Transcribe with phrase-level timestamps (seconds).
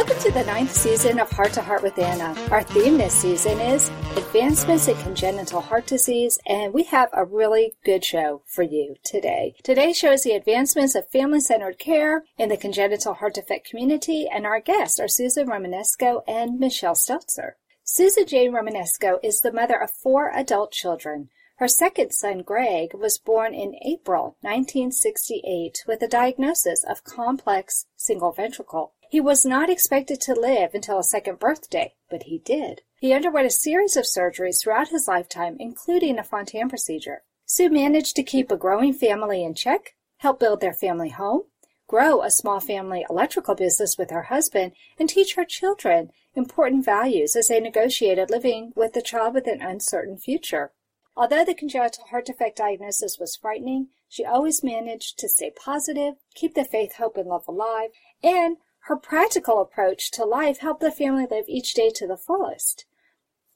[0.00, 2.34] Welcome to the ninth season of Heart to Heart with Anna.
[2.50, 7.74] Our theme this season is Advancements in Congenital Heart Disease, and we have a really
[7.84, 9.56] good show for you today.
[9.62, 14.46] Today shows the advancements of family centered care in the congenital heart defect community, and
[14.46, 17.56] our guests are Susan Romanesko and Michelle Steltzer.
[17.84, 21.28] Susan Jane Romanesko is the mother of four adult children.
[21.56, 28.32] Her second son, Greg, was born in April 1968 with a diagnosis of complex single
[28.32, 28.94] ventricle.
[29.10, 32.82] He was not expected to live until his second birthday, but he did.
[33.00, 37.24] He underwent a series of surgeries throughout his lifetime, including a Fontan procedure.
[37.44, 41.42] Sue managed to keep a growing family in check, help build their family home,
[41.88, 47.34] grow a small family electrical business with her husband, and teach her children important values
[47.34, 50.70] as they negotiated living with a child with an uncertain future.
[51.16, 56.54] Although the congenital heart defect diagnosis was frightening, she always managed to stay positive, keep
[56.54, 57.90] the faith, hope, and love alive,
[58.22, 62.86] and her practical approach to life helped the family live each day to the fullest.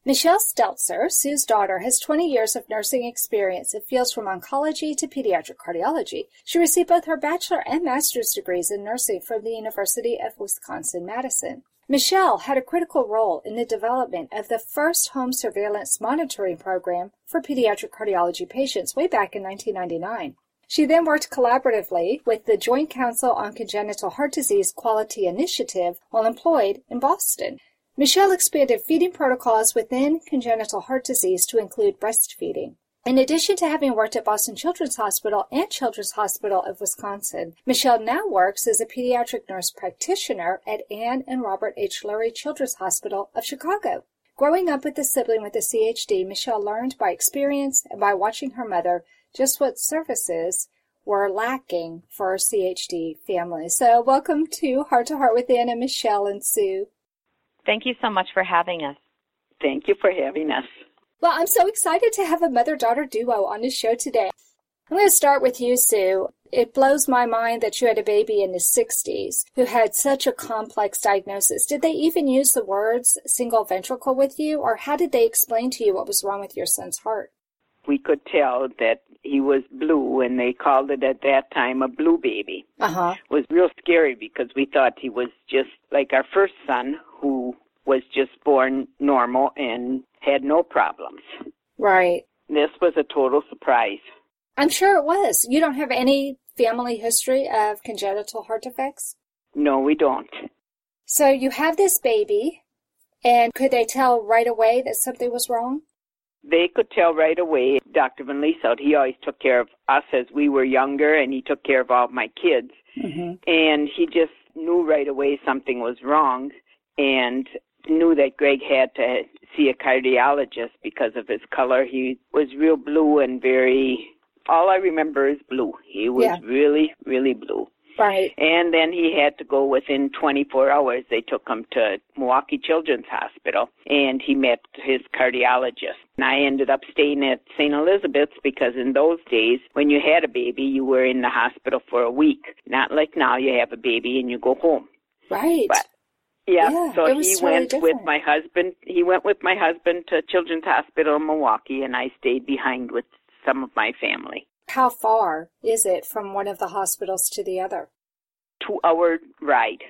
[0.06, 5.08] Michelle Steltzer, Sue's daughter, has 20 years of nursing experience in fields from oncology to
[5.08, 6.26] pediatric cardiology.
[6.44, 11.62] She received both her bachelor and master's degrees in nursing from the University of Wisconsin-Madison.
[11.88, 17.12] Michelle had a critical role in the development of the first home surveillance monitoring program
[17.24, 20.36] for pediatric cardiology patients way back in 1999.
[20.68, 26.24] She then worked collaboratively with the Joint Council on Congenital Heart Disease Quality Initiative while
[26.24, 27.58] employed in Boston.
[27.96, 32.74] Michelle expanded feeding protocols within congenital heart disease to include breastfeeding.
[33.06, 38.00] In addition to having worked at Boston Children's Hospital and Children's Hospital of Wisconsin, Michelle
[38.00, 42.02] now works as a pediatric nurse practitioner at Ann and Robert H.
[42.02, 44.04] Lurie Children's Hospital of Chicago.
[44.36, 48.52] Growing up with a sibling with a CHD, Michelle learned by experience and by watching
[48.52, 49.04] her mother
[49.34, 50.68] just what services
[51.04, 53.76] were lacking for our CHD families.
[53.76, 56.86] So welcome to Heart to Heart with Anna, Michelle, and Sue.
[57.66, 58.96] Thank you so much for having us.
[59.60, 60.64] Thank you for having us.
[61.20, 64.30] Well, I'm so excited to have a mother daughter duo on the show today.
[64.90, 66.28] I'm going to start with you, Sue.
[66.52, 70.26] It blows my mind that you had a baby in the 60s who had such
[70.26, 71.66] a complex diagnosis.
[71.66, 75.70] Did they even use the words single ventricle with you, or how did they explain
[75.70, 77.32] to you what was wrong with your son's heart?
[77.88, 81.88] We could tell that he was blue, and they called it at that time a
[81.88, 82.64] blue baby.
[82.78, 83.14] Uh-huh.
[83.16, 87.56] It was real scary because we thought he was just like our first son, who
[87.86, 91.22] was just born normal and had no problems.
[91.78, 92.22] Right.
[92.48, 93.98] This was a total surprise.
[94.56, 95.46] I'm sure it was.
[95.48, 99.16] You don't have any family history of congenital heart defects?
[99.54, 100.30] No, we don't.
[101.06, 102.62] So you have this baby,
[103.24, 105.82] and could they tell right away that something was wrong?
[106.48, 107.78] They could tell right away.
[107.92, 108.24] Dr.
[108.24, 111.64] Van Lieshout, he always took care of us as we were younger, and he took
[111.64, 112.70] care of all my kids.
[113.02, 113.34] Mm-hmm.
[113.46, 116.50] And he just knew right away something was wrong,
[116.98, 117.48] and
[117.88, 119.22] knew that Greg had to
[119.56, 121.84] see a cardiologist because of his color.
[121.84, 124.08] He was real blue and very,
[124.48, 125.72] all I remember is blue.
[125.86, 126.38] He was Yeah.
[126.42, 127.68] really, really blue.
[127.98, 128.32] Right.
[128.38, 131.04] And then he had to go within 24 hours.
[131.10, 136.00] They took him to Milwaukee Children's Hospital and he met his cardiologist.
[136.16, 137.72] And I ended up staying at St.
[137.72, 141.80] Elizabeth's because in those days, when you had a baby, you were in the hospital
[141.88, 142.44] for a week.
[142.66, 144.88] Not like now, you have a baby and you go home.
[145.30, 145.66] Right.
[145.68, 145.86] But
[146.46, 148.74] yeah, Yeah, so he went with my husband.
[148.82, 153.06] He went with my husband to Children's Hospital in Milwaukee, and I stayed behind with
[153.46, 154.46] some of my family.
[154.68, 157.90] How far is it from one of the hospitals to the other?
[158.66, 159.84] Two hour ride.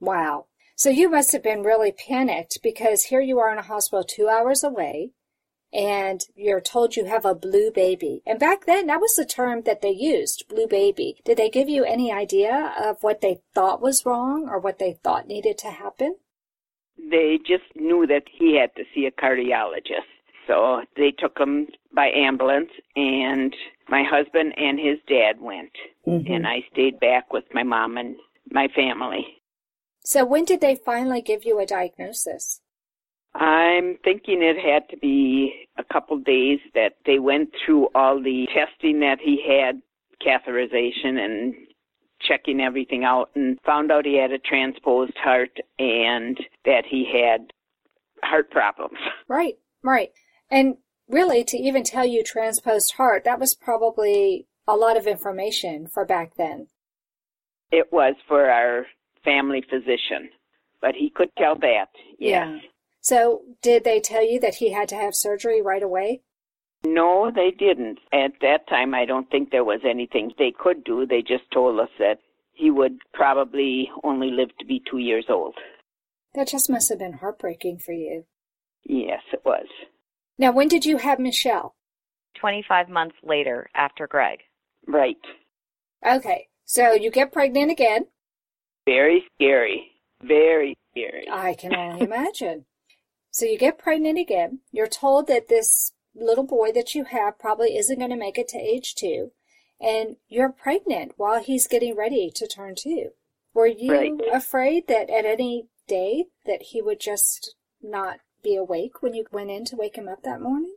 [0.00, 0.46] Wow.
[0.76, 4.28] So you must have been really panicked because here you are in a hospital two
[4.28, 5.10] hours away
[5.72, 8.22] and you're told you have a blue baby.
[8.26, 11.20] And back then, that was the term that they used, blue baby.
[11.24, 14.98] Did they give you any idea of what they thought was wrong or what they
[15.04, 16.16] thought needed to happen?
[16.98, 20.08] They just knew that he had to see a cardiologist.
[20.46, 23.54] So they took him by ambulance, and
[23.90, 25.72] my husband and his dad went.
[26.06, 26.32] Mm-hmm.
[26.32, 28.16] And I stayed back with my mom and
[28.50, 29.26] my family.
[30.04, 32.60] So when did they finally give you a diagnosis?
[33.34, 38.46] I'm thinking it had to be a couple days that they went through all the
[38.52, 39.80] testing that he had,
[40.26, 41.54] catheterization and
[42.20, 47.52] checking everything out and found out he had a transposed heart and that he had
[48.22, 48.98] heart problems.
[49.28, 50.10] Right, right.
[50.50, 50.76] And
[51.10, 56.04] really to even tell you transposed heart, that was probably a lot of information for
[56.04, 56.68] back then.
[57.70, 58.86] It was for our
[59.24, 60.30] family physician,
[60.80, 61.86] but he could tell that.
[62.18, 62.48] Yes.
[62.48, 62.58] Yeah.
[63.02, 66.20] So, did they tell you that he had to have surgery right away?
[66.84, 67.98] No, they didn't.
[68.12, 71.06] At that time, I don't think there was anything they could do.
[71.06, 72.18] They just told us that
[72.52, 75.54] he would probably only live to be two years old.
[76.34, 78.24] That just must have been heartbreaking for you.
[78.84, 79.66] Yes, it was.
[80.40, 81.74] Now, when did you have Michelle?
[82.40, 84.38] 25 months later after Greg.
[84.86, 85.18] Right.
[86.04, 88.06] Okay, so you get pregnant again.
[88.86, 89.90] Very scary.
[90.22, 91.26] Very scary.
[91.30, 92.64] I can only imagine.
[93.30, 94.60] So you get pregnant again.
[94.72, 98.48] You're told that this little boy that you have probably isn't going to make it
[98.48, 99.32] to age two.
[99.78, 103.10] And you're pregnant while he's getting ready to turn two.
[103.52, 104.12] Were you right.
[104.32, 109.50] afraid that at any day that he would just not be awake when you went
[109.50, 110.74] in to wake him up that morning?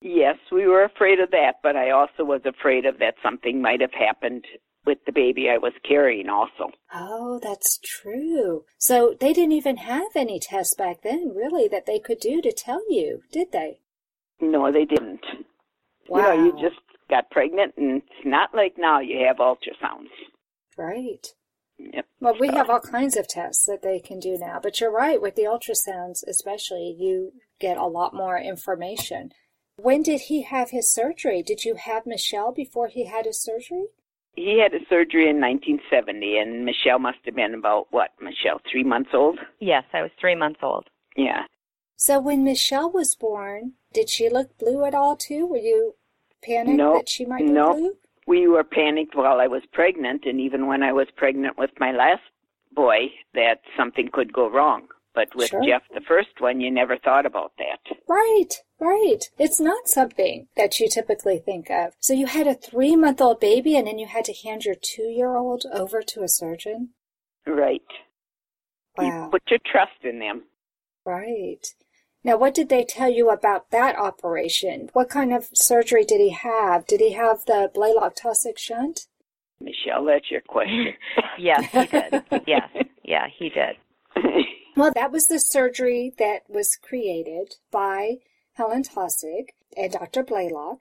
[0.00, 3.80] Yes, we were afraid of that, but I also was afraid of that something might
[3.80, 4.44] have happened
[4.84, 6.72] with the baby I was carrying also.
[6.92, 8.64] Oh, that's true.
[8.78, 12.52] So they didn't even have any tests back then, really, that they could do to
[12.52, 13.78] tell you, did they?
[14.40, 15.24] No, they didn't.
[16.08, 16.32] Wow.
[16.32, 20.10] You know, you just got pregnant, and it's not like now you have ultrasounds.
[20.76, 21.28] Right.
[21.78, 22.06] Yep.
[22.20, 25.20] Well, we have all kinds of tests that they can do now, but you're right,
[25.20, 29.32] with the ultrasounds especially, you get a lot more information.
[29.76, 31.42] When did he have his surgery?
[31.42, 33.86] Did you have Michelle before he had his surgery?
[34.34, 38.84] He had a surgery in 1970, and Michelle must have been about what, Michelle, three
[38.84, 39.38] months old?
[39.60, 40.88] Yes, I was three months old.
[41.16, 41.44] Yeah.
[41.96, 45.46] So when Michelle was born, did she look blue at all too?
[45.46, 45.96] Were you
[46.42, 46.96] panicked nope.
[47.00, 47.76] that she might look nope.
[47.76, 47.96] blue?
[48.26, 51.92] We were panicked while I was pregnant, and even when I was pregnant with my
[51.92, 52.22] last
[52.74, 54.88] boy, that something could go wrong.
[55.14, 55.62] But with sure.
[55.62, 57.96] Jeff, the first one, you never thought about that.
[58.08, 59.20] Right, right.
[59.38, 61.92] It's not something that you typically think of.
[62.00, 64.74] So you had a three month old baby and then you had to hand your
[64.74, 66.90] two year old over to a surgeon?
[67.46, 67.82] Right.
[68.96, 69.24] Wow.
[69.24, 70.44] You put your trust in them.
[71.04, 71.66] Right.
[72.24, 74.90] Now, what did they tell you about that operation?
[74.92, 76.86] What kind of surgery did he have?
[76.86, 79.06] Did he have the Blalock Taussig shunt?
[79.60, 80.94] Michelle, that's your question.
[81.38, 82.24] yes, he did.
[82.46, 82.68] yes,
[83.04, 83.76] yeah, he did.
[84.74, 88.20] Well, that was the surgery that was created by
[88.54, 90.24] Helen Taussig and Dr.
[90.24, 90.78] Blalock,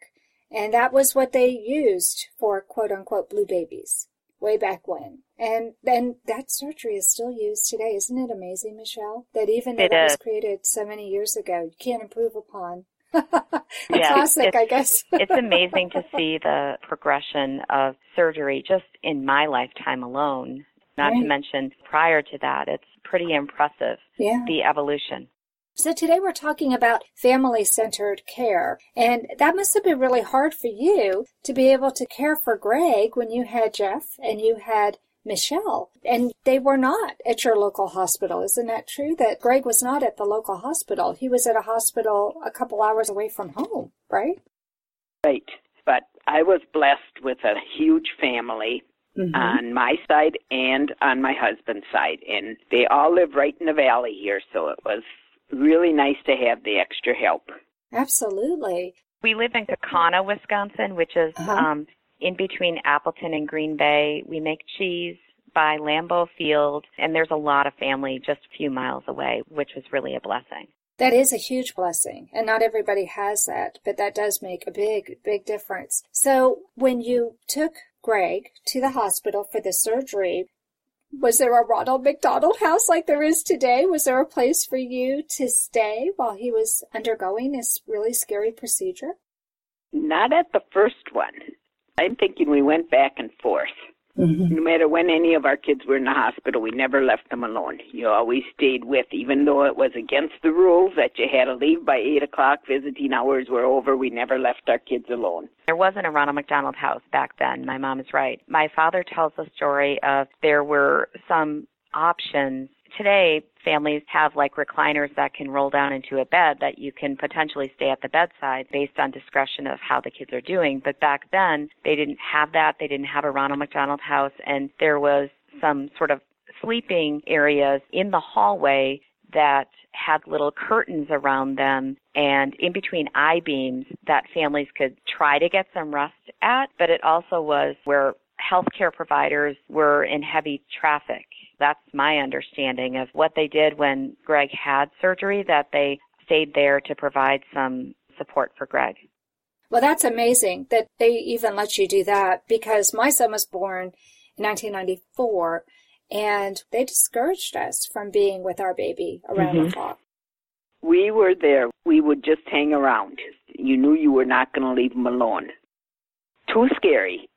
[0.50, 4.08] and that was what they used for quote unquote blue babies
[4.40, 5.20] way back when.
[5.42, 7.96] And then that surgery is still used today.
[7.96, 9.26] Isn't it amazing, Michelle?
[9.34, 10.12] That even though it that is.
[10.12, 12.86] was created so many years ago, you can't improve upon.
[13.90, 15.04] Yeah, classic, it's- I guess.
[15.14, 20.66] it's amazing to see the progression of surgery just in my lifetime alone.
[20.98, 24.44] Not to mention prior to that, it's pretty impressive yeah.
[24.46, 25.28] the evolution.
[25.76, 28.78] So today we're talking about family centered care.
[28.96, 32.58] And that must have been really hard for you to be able to care for
[32.58, 35.90] Greg when you had Jeff and you had Michelle.
[36.04, 38.42] And they were not at your local hospital.
[38.44, 39.16] Isn't that true?
[39.18, 41.14] That Greg was not at the local hospital.
[41.14, 44.42] He was at a hospital a couple hours away from home, right?
[45.24, 45.44] Right.
[45.86, 48.84] But I was blessed with a huge family
[49.18, 49.36] Mm-hmm.
[49.36, 52.20] on my side and on my husband's side.
[52.30, 55.04] And they all live right in the valley here, so it was
[55.52, 57.44] really nice to have the extra help.
[57.92, 58.94] Absolutely.
[59.22, 61.52] We live in Kaukauna, Wisconsin, which is Uh-huh.
[61.52, 61.88] um,
[62.22, 64.24] in between Appleton and Green Bay.
[64.26, 65.18] We make cheese
[65.54, 69.72] by Lambeau Field, and there's a lot of family just a few miles away, which
[69.76, 70.68] was really a blessing.
[70.98, 74.72] That is a huge blessing, and not everybody has that, but that does make a
[74.72, 76.04] big, big difference.
[76.12, 77.74] So, when you took
[78.04, 80.46] Greg to the hospital for the surgery,
[81.12, 83.86] was there a Ronald McDonald house like there is today?
[83.86, 88.52] Was there a place for you to stay while he was undergoing this really scary
[88.52, 89.14] procedure?
[89.92, 91.34] Not at the first one.
[92.00, 93.70] I'm thinking we went back and forth.
[94.18, 94.56] Mm-hmm.
[94.56, 97.44] No matter when any of our kids were in the hospital, we never left them
[97.44, 97.80] alone.
[97.94, 101.56] You always stayed with, even though it was against the rules that you had to
[101.56, 105.48] leave by 8 o'clock, visiting hours were over, we never left our kids alone.
[105.66, 107.66] There wasn't a Ronald McDonald House back then.
[107.66, 108.42] My mom is right.
[108.48, 115.14] My father tells the story of there were some options today families have like recliners
[115.16, 118.66] that can roll down into a bed that you can potentially stay at the bedside
[118.72, 120.82] based on discretion of how the kids are doing.
[120.84, 122.76] But back then they didn't have that.
[122.80, 125.30] They didn't have a Ronald McDonald house and there was
[125.60, 126.22] some sort of
[126.62, 129.02] sleeping areas in the hallway
[129.34, 135.40] that had little curtains around them and in between I beams that families could try
[135.40, 140.64] to get some rest at, but it also was where healthcare providers were in heavy
[140.80, 141.26] traffic
[141.62, 146.82] that's my understanding of what they did when Greg had surgery, that they stayed there
[146.82, 148.96] to provide some support for Greg.
[149.70, 153.92] Well, that's amazing that they even let you do that because my son was born
[154.36, 155.64] in 1994
[156.12, 159.66] and they discouraged us from being with our baby around mm-hmm.
[159.68, 160.00] the clock.
[160.82, 161.70] We were there.
[161.86, 163.20] We would just hang around.
[163.48, 165.50] You knew you were not going to leave him alone.
[166.52, 167.30] Too scary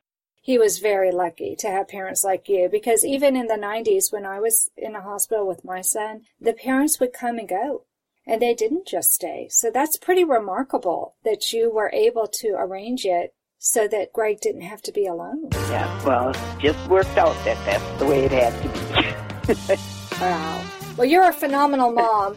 [0.45, 4.27] he was very lucky to have parents like you because even in the 90s when
[4.27, 7.85] I was in a hospital with my son, the parents would come and go
[8.27, 9.49] and they didn't just stay.
[9.51, 14.61] So that's pretty remarkable that you were able to arrange it so that Greg didn't
[14.61, 15.49] have to be alone.
[15.71, 19.83] Yeah, well, it just worked out that that's the way it had to be.
[20.21, 20.65] wow.
[20.99, 22.37] Well, you're a phenomenal mom.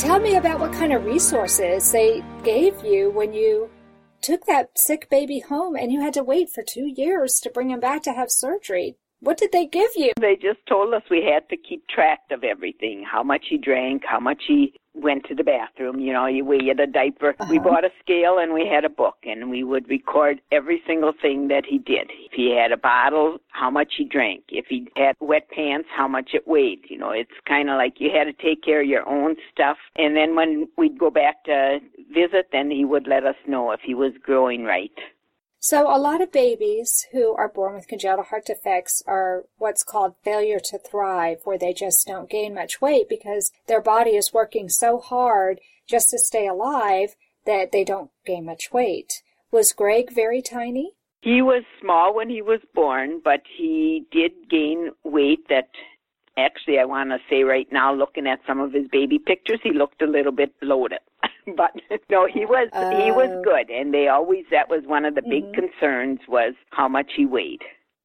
[0.00, 3.68] Tell me about what kind of resources they gave you when you
[4.22, 7.68] took that sick baby home and you had to wait for two years to bring
[7.68, 8.96] him back to have surgery.
[9.20, 10.12] What did they give you?
[10.18, 14.02] They just told us we had to keep track of everything how much he drank,
[14.06, 17.34] how much he went to the bathroom, you know, we had a diaper.
[17.38, 17.48] Uh-huh.
[17.50, 21.12] We bought a scale and we had a book and we would record every single
[21.20, 22.10] thing that he did.
[22.10, 24.44] If he had a bottle, how much he drank.
[24.48, 26.84] If he had wet pants, how much it weighed.
[26.88, 29.76] You know, it's kind of like you had to take care of your own stuff.
[29.96, 31.78] And then when we'd go back to
[32.12, 34.90] visit, then he would let us know if he was growing right.
[35.62, 40.14] So, a lot of babies who are born with congenital heart defects are what's called
[40.24, 44.70] failure to thrive, where they just don't gain much weight because their body is working
[44.70, 47.14] so hard just to stay alive
[47.44, 49.22] that they don't gain much weight.
[49.50, 50.92] Was Greg very tiny?
[51.20, 55.68] He was small when he was born, but he did gain weight that
[56.38, 59.72] actually I want to say right now looking at some of his baby pictures he
[59.72, 61.00] looked a little bit bloated.
[61.56, 61.72] but
[62.10, 63.42] no, he was uh, he was oh.
[63.42, 65.60] good, and they always that was one of the big mm-hmm.
[65.60, 67.62] concerns was how much he weighed.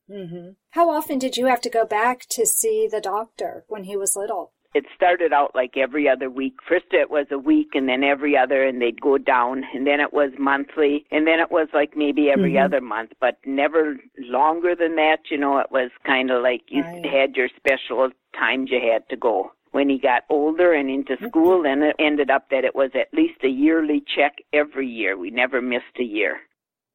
[0.09, 0.51] Mm-hmm.
[0.71, 4.15] How often did you have to go back to see the doctor when he was
[4.15, 4.51] little?
[4.75, 6.55] It started out like every other week.
[6.67, 10.01] First it was a week and then every other and they'd go down and then
[10.01, 12.65] it was monthly and then it was like maybe every mm-hmm.
[12.65, 15.19] other month, but never longer than that.
[15.31, 17.05] You know, it was kind of like you right.
[17.05, 21.63] had your special times you had to go when he got older and into school,
[21.63, 25.17] then it ended up that it was at least a yearly check every year.
[25.17, 26.37] We never missed a year.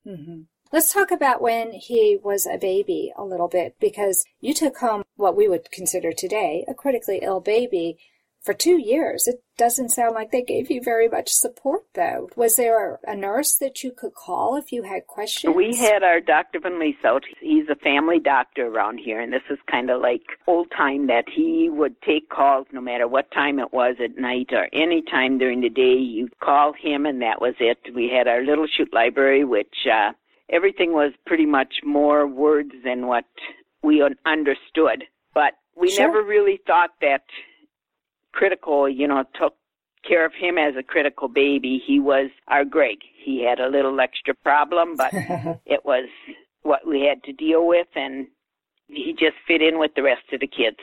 [0.07, 0.45] Mm-hmm.
[0.73, 5.03] Let's talk about when he was a baby a little bit because you took home
[5.17, 7.99] what we would consider today a critically ill baby
[8.43, 9.27] for two years.
[9.27, 12.31] It doesn't sound like they gave you very much support, though.
[12.37, 15.55] Was there a nurse that you could call if you had questions?
[15.55, 16.61] We had our Dr.
[16.61, 17.25] Van Lees out.
[17.41, 21.27] He's a family doctor around here, and this is kind of like old time that
[21.29, 25.37] he would take calls no matter what time it was at night or any time
[25.37, 25.95] during the day.
[25.95, 27.79] You'd call him, and that was it.
[27.95, 30.13] We had our little shoot library, which uh,
[30.49, 33.27] everything was pretty much more words than what
[33.83, 35.05] we understood.
[35.35, 36.07] But we sure.
[36.07, 37.23] never really thought that
[38.33, 39.55] critical, you know, took
[40.07, 41.83] care of him as a critical baby.
[41.85, 42.99] He was our Greg.
[43.25, 45.13] He had a little extra problem, but
[45.67, 46.09] it was
[46.63, 48.27] what we had to deal with, and
[48.89, 50.79] he just fit in with the rest of the kids.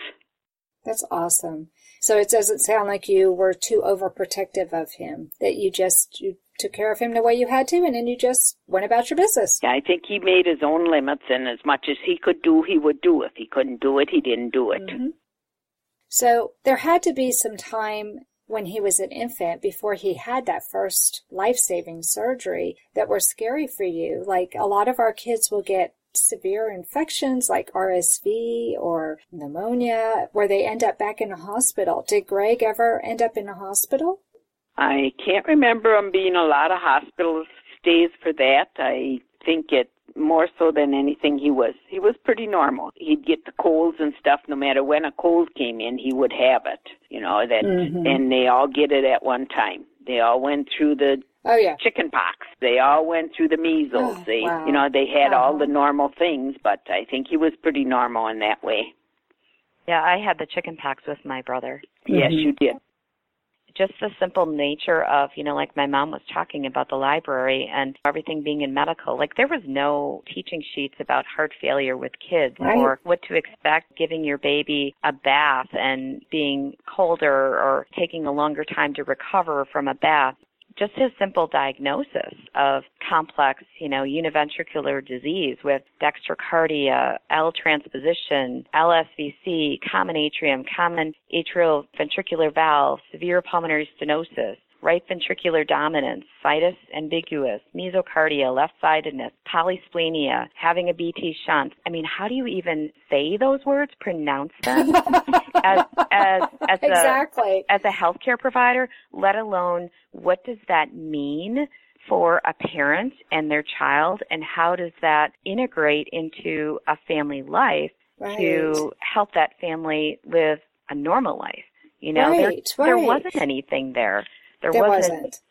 [0.85, 1.69] That's awesome.
[1.99, 6.37] So it doesn't sound like you were too overprotective of him, that you just you
[6.59, 9.09] took care of him the way you had to, and then you just went about
[9.09, 9.59] your business.
[9.61, 12.63] Yeah, I think he made his own limits, and as much as he could do,
[12.63, 13.23] he would do.
[13.23, 14.83] If he couldn't do it, he didn't do it.
[14.83, 15.07] Mm-hmm.
[16.09, 20.45] So there had to be some time when he was an infant before he had
[20.45, 24.23] that first life-saving surgery that were scary for you.
[24.25, 30.47] Like a lot of our kids will get severe infections like RSV or pneumonia where
[30.47, 32.05] they end up back in a hospital.
[32.07, 34.21] Did Greg ever end up in a hospital?
[34.77, 37.43] I can't remember him being a lot of hospital
[37.79, 38.69] stays for that.
[38.77, 43.45] I think it more so than anything he was he was pretty normal he'd get
[43.45, 46.79] the colds and stuff no matter when a cold came in he would have it
[47.09, 48.05] you know that mm-hmm.
[48.05, 51.75] and they all get it at one time they all went through the oh yeah
[51.79, 54.65] chicken pox they all went through the measles oh, they wow.
[54.65, 55.43] you know they had wow.
[55.43, 58.93] all the normal things but i think he was pretty normal in that way
[59.87, 62.39] yeah i had the chicken pox with my brother yes mm-hmm.
[62.39, 62.75] you did
[63.77, 67.69] just the simple nature of, you know, like my mom was talking about the library
[67.73, 69.17] and everything being in medical.
[69.17, 72.77] Like there was no teaching sheets about heart failure with kids right.
[72.77, 78.31] or what to expect giving your baby a bath and being colder or taking a
[78.31, 80.35] longer time to recover from a bath
[80.77, 89.79] just his simple diagnosis of complex, you know, univentricular disease with dextrocardia, L transposition, LSVC,
[89.91, 98.53] common atrium, common atrial ventricular valve, severe pulmonary stenosis, right ventricular dominance, situs ambiguus, mesocardia,
[98.55, 101.73] left-sidedness, polysplenia, having a BT shunt.
[101.85, 104.95] I mean, how do you even say those words, pronounce them
[105.63, 107.65] as, as, as, exactly.
[107.69, 111.67] a, as a healthcare provider, let alone what does that mean
[112.07, 117.91] for a parent and their child and how does that integrate into a family life
[118.19, 118.37] right.
[118.37, 121.63] to help that family live a normal life?
[121.99, 122.75] You know, right, there, right.
[122.77, 124.25] there wasn't anything there.
[124.61, 125.41] There, there wasn't, wasn't.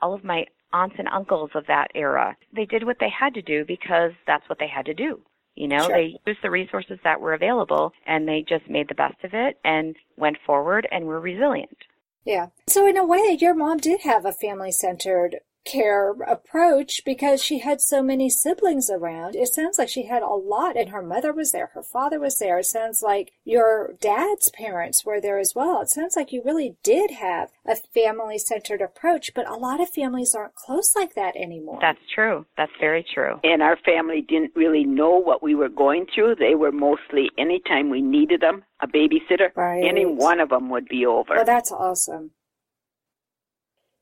[0.00, 3.42] All of my aunts and uncles of that era, they did what they had to
[3.42, 5.20] do because that's what they had to do.
[5.54, 5.94] You know, sure.
[5.94, 9.58] they used the resources that were available and they just made the best of it
[9.64, 11.76] and went forward and were resilient.
[12.24, 12.48] Yeah.
[12.66, 17.58] So in a way, your mom did have a family centered care approach because she
[17.58, 19.36] had so many siblings around.
[19.36, 22.38] It sounds like she had a lot, and her mother was there, her father was
[22.38, 22.58] there.
[22.58, 25.80] It sounds like your dad's parents were there as well.
[25.80, 29.90] It sounds like you really did have a family centered approach, but a lot of
[29.90, 31.78] families aren't close like that anymore.
[31.80, 32.46] That's true.
[32.56, 33.40] That's very true.
[33.44, 36.36] And our family didn't really know what we were going through.
[36.36, 39.84] They were mostly, anytime we needed them, a babysitter, right.
[39.84, 41.34] any one of them would be over.
[41.34, 42.30] Well, that's awesome.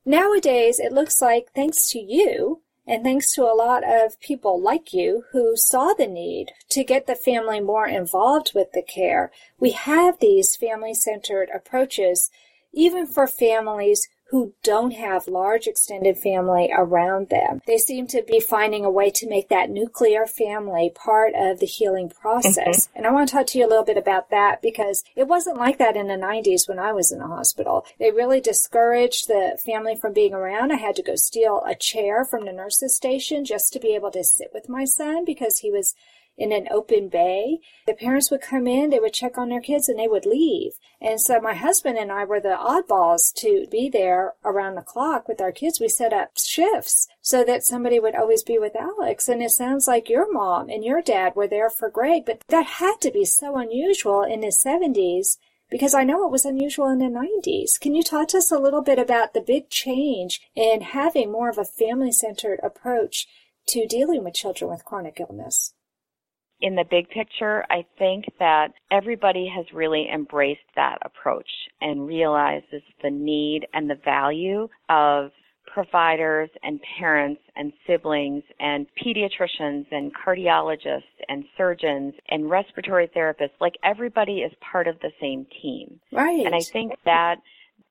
[0.08, 4.94] Nowadays, it looks like thanks to you and thanks to a lot of people like
[4.94, 9.72] you who saw the need to get the family more involved with the care, we
[9.72, 12.30] have these family centered approaches
[12.72, 17.62] even for families who don't have large extended family around them.
[17.66, 21.66] They seem to be finding a way to make that nuclear family part of the
[21.66, 22.86] healing process.
[22.86, 22.96] Mm-hmm.
[22.96, 25.56] And I want to talk to you a little bit about that because it wasn't
[25.56, 27.86] like that in the 90s when I was in the hospital.
[27.98, 30.72] They really discouraged the family from being around.
[30.72, 34.10] I had to go steal a chair from the nurse's station just to be able
[34.10, 35.94] to sit with my son because he was
[36.38, 37.58] in an open bay.
[37.86, 40.72] The parents would come in, they would check on their kids, and they would leave.
[41.00, 45.28] And so my husband and I were the oddballs to be there around the clock
[45.28, 45.80] with our kids.
[45.80, 49.28] We set up shifts so that somebody would always be with Alex.
[49.28, 52.66] And it sounds like your mom and your dad were there for Greg, but that
[52.66, 55.36] had to be so unusual in the 70s
[55.70, 57.78] because I know it was unusual in the 90s.
[57.78, 61.50] Can you talk to us a little bit about the big change in having more
[61.50, 63.26] of a family centered approach
[63.66, 65.74] to dealing with children with chronic illness?
[66.60, 71.48] In the big picture, I think that everybody has really embraced that approach
[71.80, 75.30] and realizes the need and the value of
[75.72, 83.50] providers and parents and siblings and pediatricians and cardiologists and surgeons and respiratory therapists.
[83.60, 86.00] Like everybody is part of the same team.
[86.10, 86.44] Right.
[86.44, 87.36] And I think that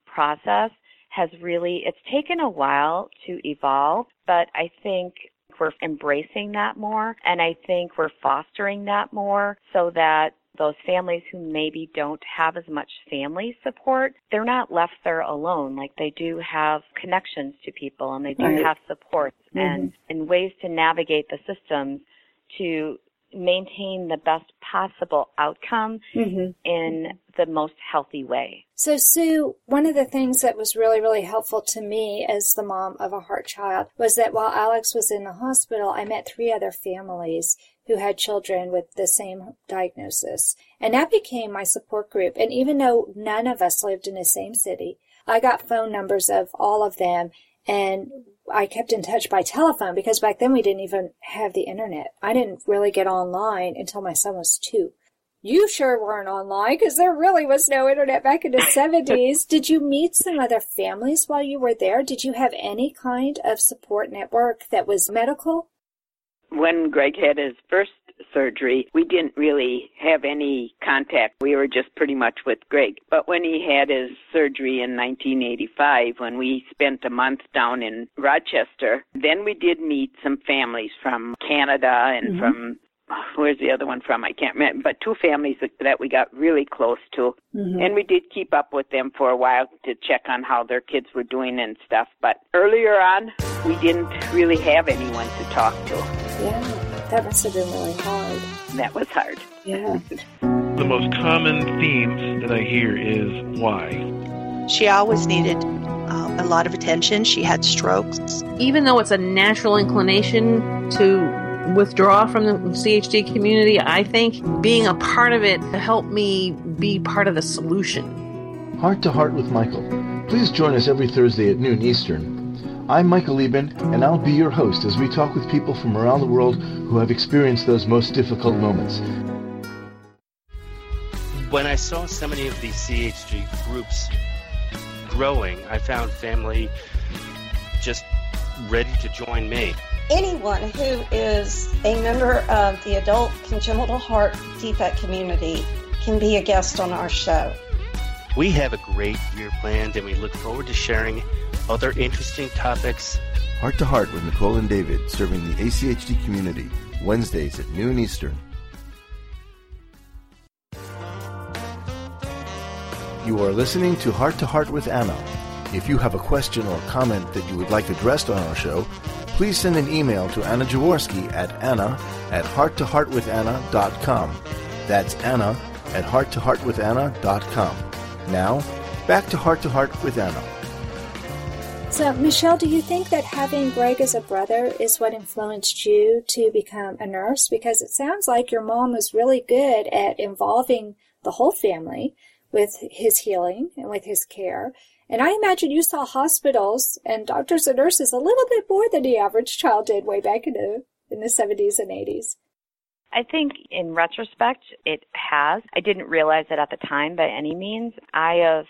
[0.06, 0.71] process
[1.10, 5.13] has really, it's taken a while to evolve, but I think
[5.60, 11.24] we're embracing that more and I think we're fostering that more so that those families
[11.32, 15.76] who maybe don't have as much family support, they're not left there alone.
[15.76, 18.65] Like they do have connections to people and they do right.
[18.65, 19.60] have support mm-hmm.
[19.60, 22.02] and, and ways to navigate the systems
[22.58, 22.98] to
[23.34, 26.51] maintain the best possible outcome mm-hmm.
[26.63, 28.65] in the most healthy way.
[28.75, 32.63] So, Sue, one of the things that was really, really helpful to me as the
[32.63, 36.27] mom of a heart child was that while Alex was in the hospital, I met
[36.27, 40.56] three other families who had children with the same diagnosis.
[40.80, 42.36] And that became my support group.
[42.38, 46.30] And even though none of us lived in the same city, I got phone numbers
[46.30, 47.32] of all of them
[47.67, 48.12] and
[48.52, 52.14] I kept in touch by telephone because back then we didn't even have the internet.
[52.22, 54.94] I didn't really get online until my son was two.
[55.42, 59.48] You sure weren't online because there really was no internet back in the 70s.
[59.48, 62.04] Did you meet some other families while you were there?
[62.04, 65.68] Did you have any kind of support network that was medical?
[66.50, 67.92] When Greg had his first
[68.34, 71.36] surgery, we didn't really have any contact.
[71.41, 72.95] We were just pretty much with Greg.
[73.10, 78.08] But when he had his surgery in 1985, when we spent a month down in
[78.17, 82.39] Rochester, then we did meet some families from Canada and mm-hmm.
[82.39, 82.80] from
[83.36, 84.23] where's the other one from?
[84.23, 87.34] I can't remember, but two families that we got really close to.
[87.56, 87.82] Mm-hmm.
[87.82, 90.82] And we did keep up with them for a while to check on how their
[90.82, 92.08] kids were doing and stuff.
[92.21, 93.32] But earlier on,
[93.65, 95.95] we didn't really have anyone to talk to.
[96.43, 96.97] Yeah.
[97.10, 98.41] That must have been really hard.
[98.74, 99.39] That was hard.
[99.63, 100.00] Yeah.
[100.41, 104.67] the most common themes that I hear is why.
[104.67, 107.24] She always needed uh, a lot of attention.
[107.24, 108.43] She had strokes.
[108.60, 114.86] Even though it's a natural inclination to withdraw from the CHD community, I think being
[114.86, 118.78] a part of it helped me be part of the solution.
[118.80, 119.82] Heart to Heart with Michael.
[120.28, 122.37] Please join us every Thursday at noon Eastern
[122.89, 126.21] I'm Michael Lieben, and I'll be your host as we talk with people from around
[126.21, 129.02] the world who have experienced those most difficult moments.
[131.50, 134.08] When I saw so many of these CHD groups
[135.10, 136.69] growing, I found family
[137.82, 138.06] just
[138.69, 139.73] ready to join me.
[140.10, 145.65] Anyone who is a member of the adult congenital heart defect community
[146.06, 147.54] can be a guest on our show.
[148.38, 151.21] We have a great year planned, and we look forward to sharing
[151.69, 153.19] other interesting topics.
[153.60, 156.69] Heart to Heart with Nicole and David, serving the ACHD community,
[157.03, 158.38] Wednesdays at noon Eastern.
[163.25, 165.17] You are listening to Heart to Heart with Anna.
[165.73, 168.88] If you have a question or comment that you would like addressed on our show,
[169.36, 171.99] please send an email to Anna Jaworski at anna
[172.32, 174.38] at hearttoheartwithanna.com.
[174.88, 177.77] That's Anna at hearttoheartwithanna.com.
[178.32, 178.63] Now,
[179.08, 180.41] back to Heart to Heart with Anna.
[181.98, 186.24] So, Michelle, do you think that having Greg as a brother is what influenced you
[186.28, 187.48] to become a nurse?
[187.50, 192.14] Because it sounds like your mom was really good at involving the whole family
[192.52, 194.74] with his healing and with his care.
[195.10, 199.02] And I imagine you saw hospitals and doctors and nurses a little bit more than
[199.02, 202.36] the average child did way back in the in the 70s and 80s.
[203.12, 205.64] I think in retrospect, it has.
[205.74, 207.94] I didn't realize it at the time by any means.
[208.14, 208.66] I have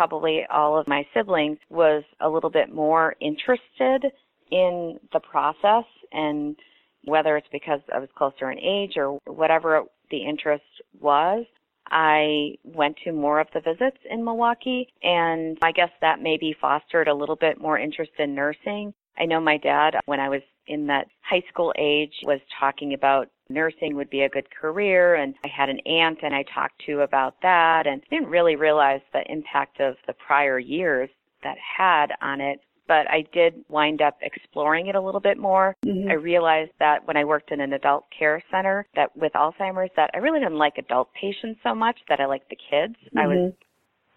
[0.00, 4.10] probably all of my siblings was a little bit more interested
[4.50, 6.56] in the process and
[7.04, 10.64] whether it's because I was closer in age or whatever the interest
[10.98, 11.44] was,
[11.90, 17.08] I went to more of the visits in Milwaukee and I guess that maybe fostered
[17.08, 18.94] a little bit more interest in nursing.
[19.18, 23.28] I know my dad, when I was in that high school age, was talking about
[23.50, 27.00] nursing would be a good career and I had an aunt and I talked to
[27.00, 31.10] about that and didn't really realize the impact of the prior years
[31.42, 32.60] that had on it
[32.90, 35.76] but I did wind up exploring it a little bit more.
[35.86, 36.10] Mm-hmm.
[36.10, 40.10] I realized that when I worked in an adult care center that with Alzheimer's that
[40.12, 42.96] I really didn't like adult patients so much that I liked the kids.
[43.06, 43.18] Mm-hmm.
[43.18, 43.69] I was mm-hmm.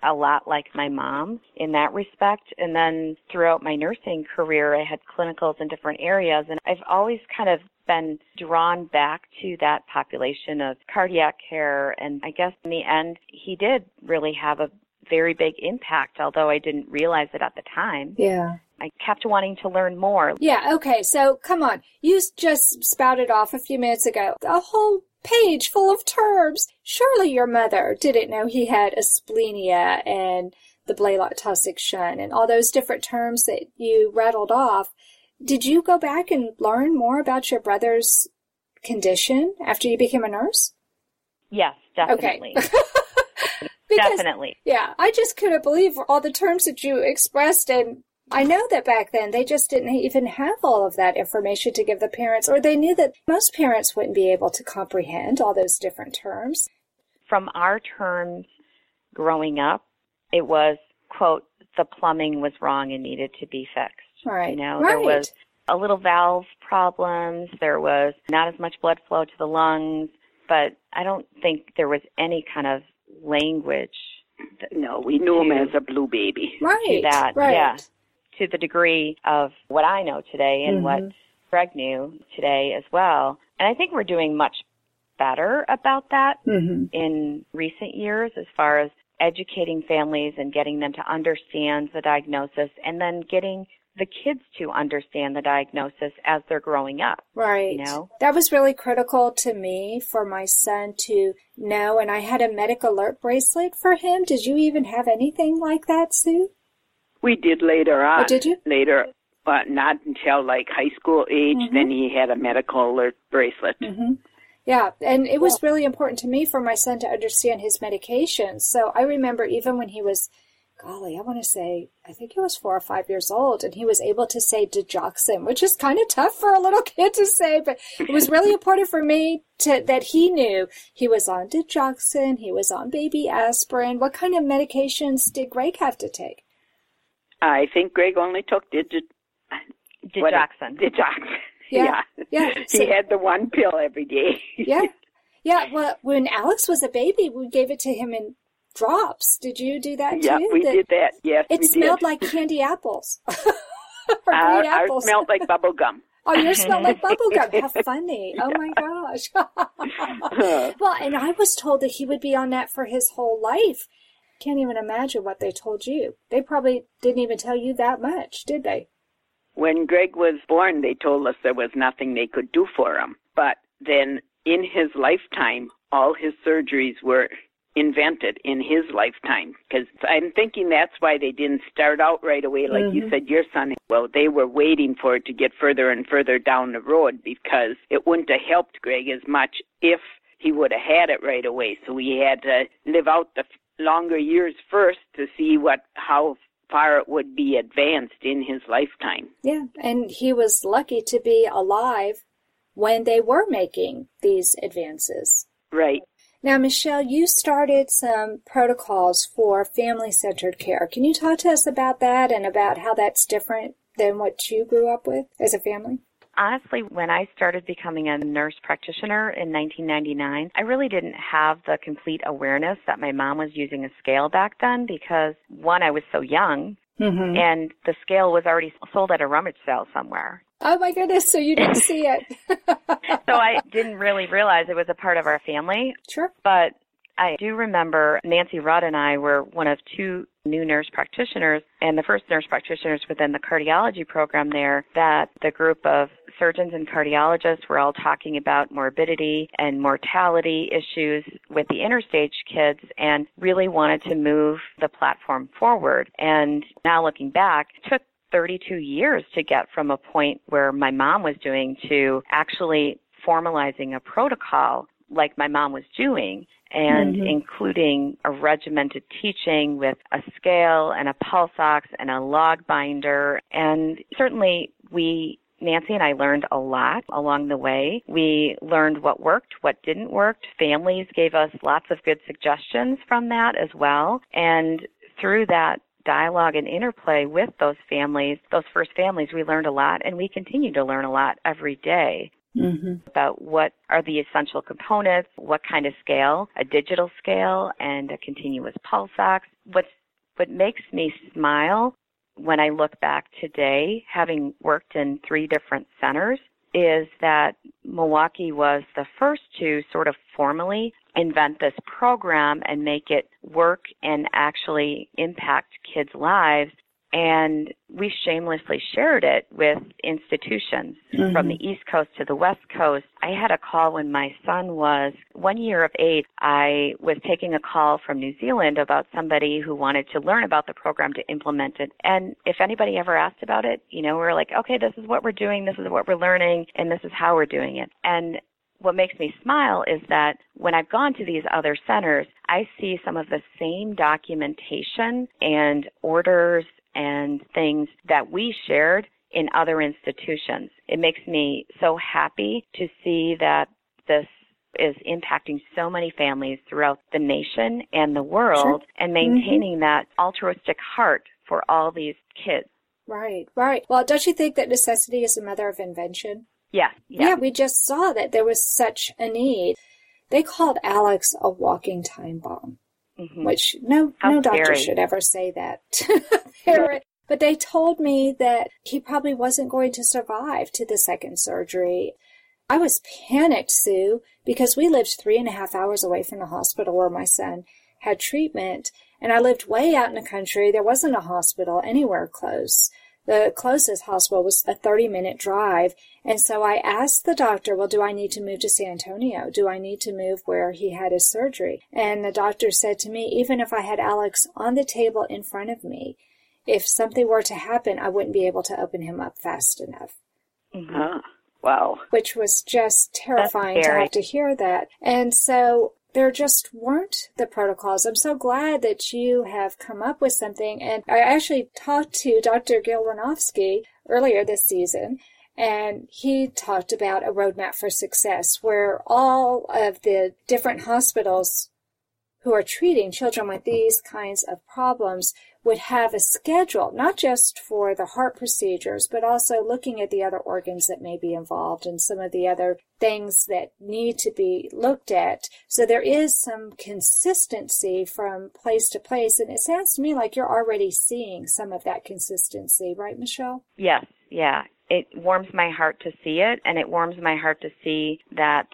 [0.03, 2.53] A lot like my mom in that respect.
[2.57, 7.19] And then throughout my nursing career, I had clinicals in different areas and I've always
[7.35, 11.91] kind of been drawn back to that population of cardiac care.
[12.01, 14.69] And I guess in the end, he did really have a
[15.09, 18.15] very big impact, although I didn't realize it at the time.
[18.17, 18.57] Yeah.
[18.79, 20.33] I kept wanting to learn more.
[20.39, 21.81] Yeah, okay, so come on.
[22.01, 26.67] You just spouted off a few minutes ago a whole page full of terms.
[26.83, 30.53] Surely your mother didn't know he had asplenia and
[30.86, 34.93] the Blalock-Taussig shunt and all those different terms that you rattled off.
[35.43, 38.27] Did you go back and learn more about your brother's
[38.83, 40.73] condition after you became a nurse?
[41.49, 42.55] Yes, definitely.
[42.57, 42.67] Okay.
[43.89, 44.57] because, definitely.
[44.65, 48.85] Yeah, I just couldn't believe all the terms that you expressed and I know that
[48.85, 52.49] back then they just didn't even have all of that information to give the parents,
[52.49, 56.67] or they knew that most parents wouldn't be able to comprehend all those different terms.
[57.27, 58.45] From our terms
[59.13, 59.85] growing up,
[60.31, 60.77] it was,
[61.09, 61.43] quote,
[61.77, 64.25] the plumbing was wrong and needed to be fixed.
[64.25, 64.51] Right.
[64.51, 64.89] You know, right.
[64.89, 65.31] there was
[65.67, 70.09] a little valve problems, there was not as much blood flow to the lungs,
[70.49, 72.81] but I don't think there was any kind of
[73.23, 73.95] language.
[74.71, 76.53] no, we knew him as a blue baby.
[76.61, 77.01] Right.
[77.03, 77.53] that, right.
[77.53, 77.77] yeah.
[78.39, 81.05] To the degree of what I know today and mm-hmm.
[81.05, 81.13] what
[81.49, 83.37] Greg knew today as well.
[83.59, 84.55] And I think we're doing much
[85.19, 86.85] better about that mm-hmm.
[86.91, 92.69] in recent years as far as educating families and getting them to understand the diagnosis
[92.83, 93.65] and then getting
[93.95, 97.23] the kids to understand the diagnosis as they're growing up.
[97.35, 97.73] Right.
[97.77, 98.09] You know?
[98.19, 101.99] That was really critical to me for my son to know.
[101.99, 104.23] And I had a medic alert bracelet for him.
[104.23, 106.49] Did you even have anything like that, Sue?
[107.23, 108.21] We did later on.
[108.21, 108.57] Oh, did you?
[108.65, 109.07] Later,
[109.45, 111.57] but not until like high school age.
[111.57, 111.75] Mm-hmm.
[111.75, 113.77] Then he had a medical alert bracelet.
[113.81, 114.13] Mm-hmm.
[114.65, 118.62] Yeah, and it was really important to me for my son to understand his medications.
[118.62, 120.29] So I remember even when he was,
[120.81, 123.75] golly, I want to say, I think he was four or five years old, and
[123.75, 127.13] he was able to say digoxin, which is kind of tough for a little kid
[127.15, 131.27] to say, but it was really important for me to that he knew he was
[131.27, 133.99] on digoxin, he was on baby aspirin.
[133.99, 136.43] What kind of medications did Greg have to take?
[137.45, 139.03] I think Greg only took digit.
[140.15, 140.77] Digoxin.
[140.79, 141.38] Digoxin.
[141.71, 142.01] Yeah.
[142.32, 142.51] Yeah.
[142.56, 144.41] he So- had the one pill every day.
[144.58, 144.82] yeah.
[145.43, 145.65] Yeah.
[145.73, 148.36] Well, when Alex was a baby, we gave it to him in
[148.75, 149.38] drops.
[149.38, 150.27] Did you do that too?
[150.27, 151.13] yeah, we The- did that.
[151.23, 152.06] Yes, It we smelled did.
[152.06, 153.19] like candy apples.
[153.27, 155.03] or Our, green our apples.
[155.06, 156.01] smelled like bubble gum.
[156.25, 157.49] Oh, yours smelled like bubble gum.
[157.51, 158.34] How funny.
[158.41, 159.29] Oh my gosh.
[160.79, 163.89] well, and I was told that he would be on that for his whole life.
[164.43, 166.15] Can't even imagine what they told you.
[166.29, 168.88] They probably didn't even tell you that much, did they?
[169.53, 173.15] When Greg was born, they told us there was nothing they could do for him.
[173.36, 177.29] But then in his lifetime, all his surgeries were
[177.75, 179.53] invented in his lifetime.
[179.69, 183.10] Because I'm thinking that's why they didn't start out right away, like you Mhm.
[183.10, 183.75] said, your son.
[183.89, 187.77] Well, they were waiting for it to get further and further down the road because
[187.89, 190.01] it wouldn't have helped Greg as much if
[190.38, 191.79] he would have had it right away.
[191.86, 193.45] So he had to live out the
[193.79, 196.38] longer years first to see what how
[196.69, 199.29] far it would be advanced in his lifetime.
[199.43, 202.23] Yeah, and he was lucky to be alive
[202.73, 205.45] when they were making these advances.
[205.71, 206.01] Right.
[206.41, 210.89] Now, Michelle, you started some protocols for family centered care.
[210.91, 214.65] Can you talk to us about that and about how that's different than what you
[214.65, 215.99] grew up with as a family?
[216.37, 221.77] Honestly, when I started becoming a nurse practitioner in 1999, I really didn't have the
[221.83, 226.03] complete awareness that my mom was using a scale back then because one, I was
[226.11, 227.35] so young Mm-hmm.
[227.35, 230.43] and the scale was already sold at a rummage sale somewhere.
[230.61, 232.23] Oh my goodness, so you didn't see it.
[233.27, 235.93] So I didn't really realize it was a part of our family.
[236.07, 236.31] Sure.
[236.43, 236.73] But
[237.17, 241.97] I do remember Nancy Rudd and I were one of two new nurse practitioners and
[241.97, 246.88] the first nurse practitioners within the cardiology program there that the group of surgeons and
[246.88, 253.67] cardiologists were all talking about morbidity and mortality issues with the interstage kids and really
[253.67, 256.10] wanted to move the platform forward.
[256.17, 260.89] And now looking back, it took 32 years to get from a point where my
[260.89, 267.27] mom was doing to actually formalizing a protocol like my mom was doing and Mhm.
[267.27, 273.39] including a regimented teaching with a scale and a pulse ox and a log binder.
[273.51, 278.03] And certainly we Nancy and I learned a lot along the way.
[278.05, 280.38] We learned what worked, what didn't work.
[280.59, 284.21] Families gave us lots of good suggestions from that as well.
[284.33, 284.86] And
[285.21, 290.01] through that dialogue and interplay with those families, those first families, we learned a lot
[290.03, 293.07] and we continue to learn a lot every day Mm-hmm.
[293.07, 298.17] about what are the essential components, what kind of scale, a digital scale and a
[298.19, 299.47] continuous pulse ox.
[299.65, 299.87] What's,
[300.35, 301.95] what makes me smile
[302.35, 306.39] when I look back today, having worked in three different centers,
[306.73, 313.09] is that Milwaukee was the first to sort of formally invent this program and make
[313.09, 316.71] it work and actually impact kids' lives.
[317.13, 321.69] And we shamelessly shared it with institutions from the mm-hmm.
[321.69, 323.06] East Coast to the West Coast.
[323.21, 326.26] I had a call when my son was one year of age.
[326.39, 330.65] I was taking a call from New Zealand about somebody who wanted to learn about
[330.65, 331.91] the program to implement it.
[332.04, 335.08] And if anybody ever asked about it, you know, we were like, okay, this is
[335.08, 337.91] what we're doing, this is what we're learning, and this is how we're doing it.
[338.04, 338.39] And
[338.80, 342.99] what makes me smile is that when I've gone to these other centers, I see
[343.06, 350.69] some of the same documentation and orders and things that we shared in other institutions.
[350.88, 353.67] It makes me so happy to see that
[354.08, 354.27] this
[354.79, 358.82] is impacting so many families throughout the nation and the world Sure.
[358.97, 359.34] and mm-hmm.
[359.36, 362.67] maintaining that altruistic heart for all these kids.
[363.08, 363.84] Right, right.
[363.89, 366.47] Well, don't you think that necessity is the mother of invention?
[366.71, 369.75] Yeah, Yeah, we just saw that there was such a need.
[370.32, 372.79] They called Alex a walking time bomb,
[373.19, 373.45] Mhm.
[373.45, 377.04] which no How no doctor should ever say that to a parent.
[377.28, 382.15] But they told me that he probably wasn't going to survive to the second surgery.
[382.69, 386.47] I was panicked, Sue, because we lived three and a half hours away from the
[386.47, 387.63] hospital where my son
[387.99, 390.71] had treatment, and I lived way out in the country.
[390.71, 392.89] There wasn't a hospital anywhere close.
[393.25, 395.95] The closest hospital was a 30 minute drive.
[396.25, 399.49] And so I asked the doctor, well, do I need to move to San Antonio?
[399.49, 401.81] Do I need to move where he had his surgery?
[401.91, 405.43] And the doctor said to me, even if I had Alex on the table in
[405.43, 406.17] front of me,
[406.65, 410.15] if something were to happen, I wouldn't be able to open him up fast enough.
[410.73, 410.95] Mm-hmm.
[410.95, 411.21] Ah,
[411.62, 411.99] wow.
[412.09, 414.88] Which was just terrifying to have to hear that.
[415.01, 418.06] And so there just weren't the protocols.
[418.06, 420.82] I'm so glad that you have come up with something.
[420.82, 422.82] And I actually talked to Dr.
[422.82, 425.19] Gil Wernovsky earlier this season,
[425.58, 431.69] and he talked about a roadmap for success where all of the different hospitals
[432.41, 437.60] who are treating children with these kinds of problems would have a schedule, not just
[437.60, 441.86] for the heart procedures, but also looking at the other organs that may be involved
[441.86, 445.47] and some of the other things that need to be looked at.
[445.67, 449.39] So there is some consistency from place to place.
[449.39, 453.63] And it sounds to me like you're already seeing some of that consistency, right, Michelle?
[453.78, 454.63] Yes, yeah.
[454.89, 458.67] It warms my heart to see it, and it warms my heart to see that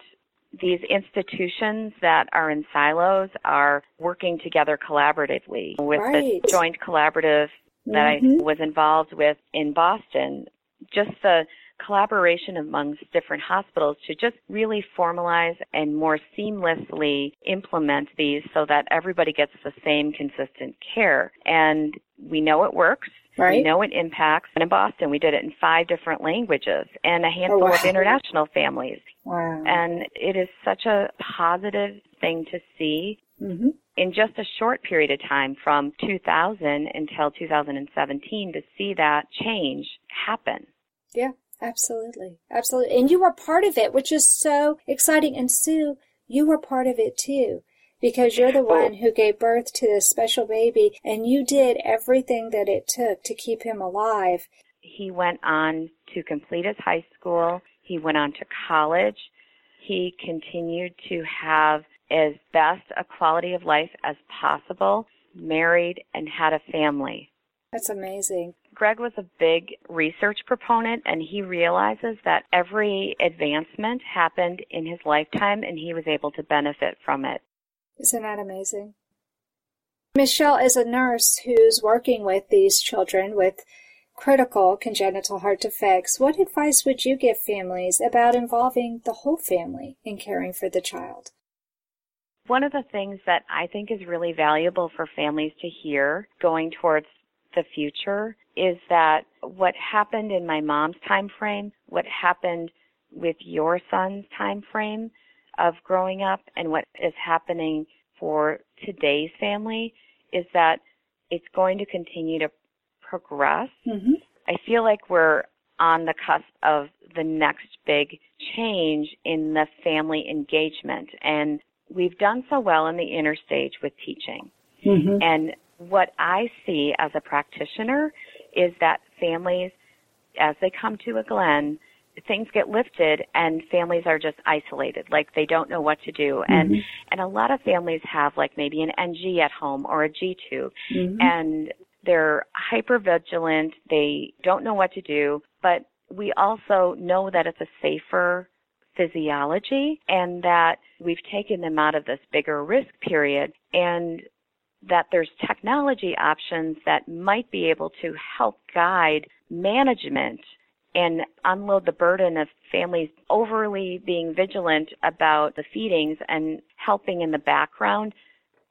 [0.60, 6.42] these institutions that are in silos are working together collaboratively with right.
[6.42, 7.48] the joint collaborative
[7.86, 8.40] that mm-hmm.
[8.40, 10.46] I was involved with in Boston.
[10.92, 11.44] Just the
[11.84, 18.86] collaboration amongst different hospitals to just really formalize and more seamlessly implement these so that
[18.90, 21.32] everybody gets the same consistent care.
[21.46, 23.08] And we know it works.
[23.40, 23.56] Right.
[23.56, 24.50] We know it impacts.
[24.54, 27.74] And in Boston, we did it in five different languages and a handful oh, wow.
[27.74, 29.00] of international families.
[29.24, 29.62] Wow.
[29.66, 33.68] And it is such a positive thing to see mm-hmm.
[33.96, 39.86] in just a short period of time from 2000 until 2017 to see that change
[40.26, 40.66] happen.
[41.14, 42.38] Yeah, absolutely.
[42.50, 42.96] Absolutely.
[42.96, 45.36] And you were part of it, which is so exciting.
[45.36, 47.62] And Sue, you were part of it too
[48.00, 48.62] because you're the oh.
[48.62, 53.22] one who gave birth to this special baby and you did everything that it took
[53.24, 54.48] to keep him alive.
[54.80, 57.60] He went on to complete his high school.
[57.82, 59.18] He went on to college.
[59.86, 66.52] He continued to have as best a quality of life as possible, married and had
[66.52, 67.30] a family.
[67.72, 68.54] That's amazing.
[68.74, 74.98] Greg was a big research proponent and he realizes that every advancement happened in his
[75.04, 77.42] lifetime and he was able to benefit from it.
[78.00, 78.94] Isn't that amazing?
[80.16, 83.64] Michelle is a nurse who's working with these children with
[84.16, 86.18] critical congenital heart defects.
[86.18, 90.80] What advice would you give families about involving the whole family in caring for the
[90.80, 91.30] child?
[92.46, 96.72] One of the things that I think is really valuable for families to hear going
[96.80, 97.06] towards
[97.54, 102.70] the future is that what happened in my mom's time frame, what happened
[103.12, 105.10] with your son's time frame,
[105.60, 107.86] of growing up and what is happening
[108.18, 109.94] for today's family
[110.32, 110.78] is that
[111.30, 112.50] it's going to continue to
[113.00, 113.68] progress.
[113.86, 114.14] Mm-hmm.
[114.48, 115.44] I feel like we're
[115.78, 118.18] on the cusp of the next big
[118.56, 121.08] change in the family engagement.
[121.22, 121.60] And
[121.92, 124.50] we've done so well in the interstage with teaching.
[124.86, 125.22] Mm-hmm.
[125.22, 128.12] And what I see as a practitioner
[128.54, 129.72] is that families,
[130.38, 131.78] as they come to a Glenn,
[132.26, 136.42] things get lifted and families are just isolated like they don't know what to do
[136.48, 136.52] mm-hmm.
[136.52, 136.76] and
[137.10, 140.36] and a lot of families have like maybe an ng at home or a g
[140.48, 141.16] tube mm-hmm.
[141.20, 141.72] and
[142.04, 147.60] they're hyper vigilant they don't know what to do but we also know that it's
[147.60, 148.48] a safer
[148.96, 154.20] physiology and that we've taken them out of this bigger risk period and
[154.88, 160.40] that there's technology options that might be able to help guide management
[160.94, 167.30] and unload the burden of families overly being vigilant about the feedings and helping in
[167.30, 168.12] the background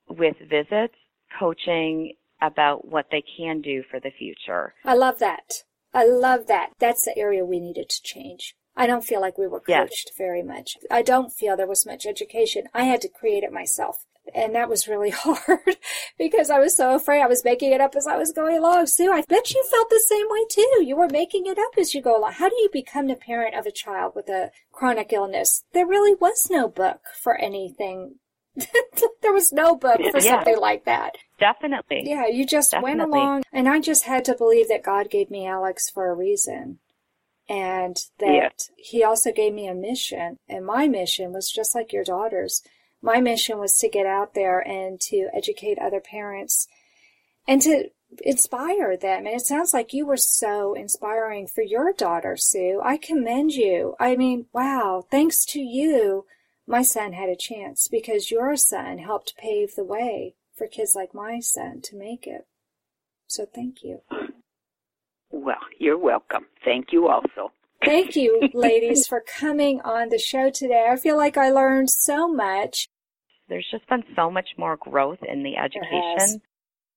[0.10, 0.96] with visits,
[1.40, 4.74] coaching about what they can do for the future.
[4.84, 5.64] I love that.
[5.94, 6.72] I love that.
[6.80, 8.56] That's the area we needed to change.
[8.76, 10.18] I don't feel like we were coached yes.
[10.18, 10.78] very much.
[10.90, 12.66] I don't feel there was much education.
[12.74, 14.06] I had to create it myself.
[14.34, 15.78] And that was really hard
[16.18, 18.88] because I was so afraid I was making it up as I was going along.
[18.88, 20.84] Sue, I bet you felt the same way too.
[20.86, 22.34] You were making it up as you go along.
[22.34, 25.64] How do you become the parent of a child with a chronic illness?
[25.74, 28.16] There really was no book for anything.
[29.22, 30.36] there was no book for yeah.
[30.36, 31.16] something like that.
[31.40, 32.04] Definitely.
[32.06, 32.98] Yeah, you just Definitely.
[32.98, 36.16] went along and I just had to believe that God gave me Alex for a
[36.16, 36.80] reason.
[37.48, 38.50] And that yeah.
[38.78, 40.38] he also gave me a mission.
[40.48, 42.62] And my mission was just like your daughter's
[43.02, 46.68] my mission was to get out there and to educate other parents
[47.48, 47.90] and to
[48.22, 49.26] inspire them.
[49.26, 52.82] And it sounds like you were so inspiring for your daughter, Sue.
[52.84, 53.96] I commend you.
[54.00, 56.26] I mean, wow, thanks to you,
[56.68, 61.14] my son had a chance because your son helped pave the way for kids like
[61.14, 62.46] my son to make it.
[63.28, 64.02] So thank you.
[65.32, 66.48] Well, you're welcome.
[66.66, 67.52] Thank you also.
[67.84, 70.88] Thank you, ladies, for coming on the show today.
[70.90, 72.88] I feel like I learned so much.
[73.48, 76.42] There's just been so much more growth in the education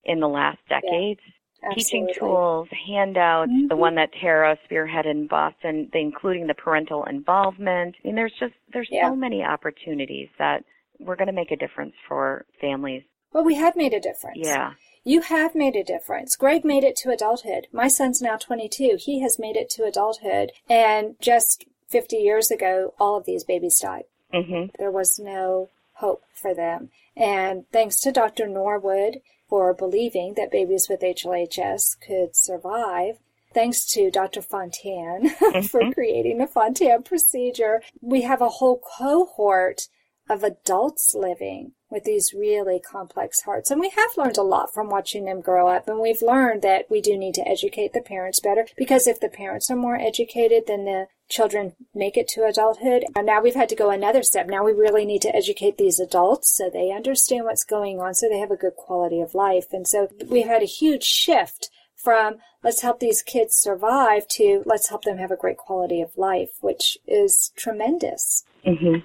[0.05, 1.21] in the last decades.
[1.63, 3.79] Yeah, Teaching tools, handouts, the Mhm.
[3.79, 7.95] one that Tara spearheaded in Boston, the, including the parental involvement.
[8.03, 9.09] I mean, there's just there's Yeah.
[9.09, 10.65] so many opportunities that
[10.99, 13.05] we're going to make a difference for families.
[13.33, 14.39] Well, we have made a difference.
[14.45, 14.73] Yeah.
[15.05, 16.37] You have made a difference.
[16.37, 17.67] Greg made it to adulthood.
[17.73, 18.99] My son's now 22.
[19.01, 20.53] He has made it to adulthood.
[20.69, 24.05] And just 50 years ago, all of these babies died.
[24.33, 26.91] hmm There was no hope for them.
[27.17, 28.47] And thanks to Dr.
[28.47, 33.19] Norwood for believing that babies with HLHS could survive,
[33.53, 34.41] thanks to Dr.
[34.41, 35.29] Fontan
[35.69, 39.89] for creating the Fontan procedure, we have a whole cohort
[40.31, 43.71] of adults living with these really complex hearts.
[43.71, 45.87] And we have learned a lot from watching them grow up.
[45.87, 49.29] And we've learned that we do need to educate the parents better because if the
[49.29, 53.05] parents are more educated, then the children make it to adulthood.
[53.15, 54.49] And now we've had to go another step.
[54.49, 58.29] Now we really need to educate these adults so they understand what's going on, so
[58.29, 59.67] they have a good quality of life.
[59.73, 64.89] And so we've had a huge shift from let's help these kids survive to let's
[64.89, 68.45] help them have a great quality of life, which is tremendous.
[68.65, 68.97] hmm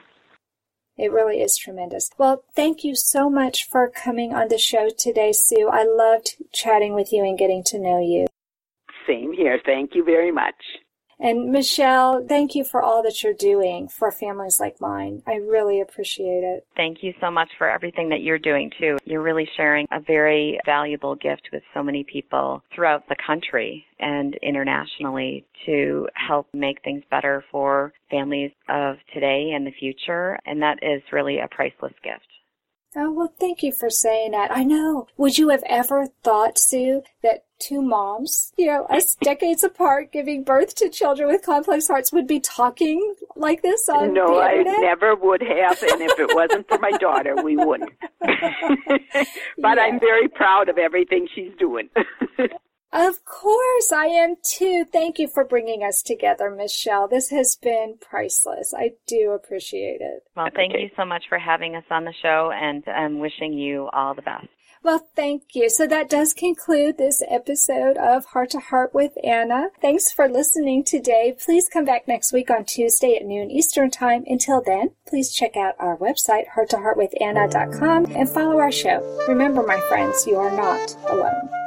[0.98, 2.10] It really is tremendous.
[2.18, 5.70] Well, thank you so much for coming on the show today, Sue.
[5.72, 8.28] I loved chatting with you and getting to know you.
[9.06, 9.60] Same here.
[9.64, 10.56] Thank you very much.
[11.20, 15.24] And Michelle, thank you for all that you're doing for families like mine.
[15.26, 16.68] I really appreciate it.
[16.76, 18.98] Thank you so much for everything that you're doing too.
[19.04, 24.36] You're really sharing a very valuable gift with so many people throughout the country and
[24.44, 30.38] internationally to help make things better for families of today and the future.
[30.46, 32.28] And that is really a priceless gift.
[32.96, 34.50] Oh, well, thank you for saying that.
[34.52, 35.08] I know.
[35.18, 40.44] Would you have ever thought, Sue, that two moms, you know, us decades apart, giving
[40.44, 44.64] birth to children with complex hearts would be talking like this on no, the I
[44.64, 47.92] never would have, and if it wasn't for my daughter, we wouldn't.
[49.58, 51.90] but I'm very proud of everything she's doing.
[52.94, 54.86] Of course, I am too.
[54.92, 57.08] Thank you for bringing us together, Michelle.
[57.08, 58.74] This has been priceless.
[58.76, 60.24] I do appreciate it.
[60.36, 63.90] Well, thank you so much for having us on the show and I'm wishing you
[63.92, 64.48] all the best.
[64.84, 65.70] Well, thank you.
[65.70, 69.70] So that does conclude this episode of Heart to Heart with Anna.
[69.82, 71.36] Thanks for listening today.
[71.38, 74.24] Please come back next week on Tuesday at noon Eastern Time.
[74.28, 79.02] Until then, please check out our website, hearttoheartwithanna.com, and follow our show.
[79.28, 81.67] Remember, my friends, you are not alone.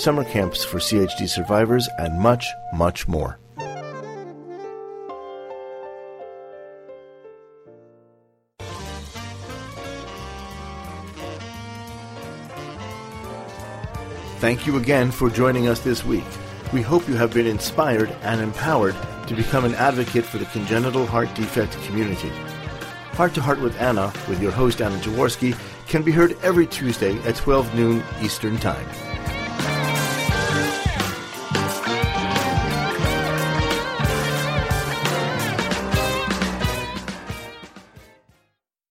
[0.00, 3.38] summer camps for CHD survivors, and much, much more.
[14.38, 16.24] Thank you again for joining us this week.
[16.72, 18.96] We hope you have been inspired and empowered
[19.26, 22.30] to become an advocate for the congenital heart defect community.
[23.12, 25.54] Heart to Heart with Anna, with your host Anna Jaworski,
[25.88, 29.09] can be heard every Tuesday at 12 noon Eastern Time.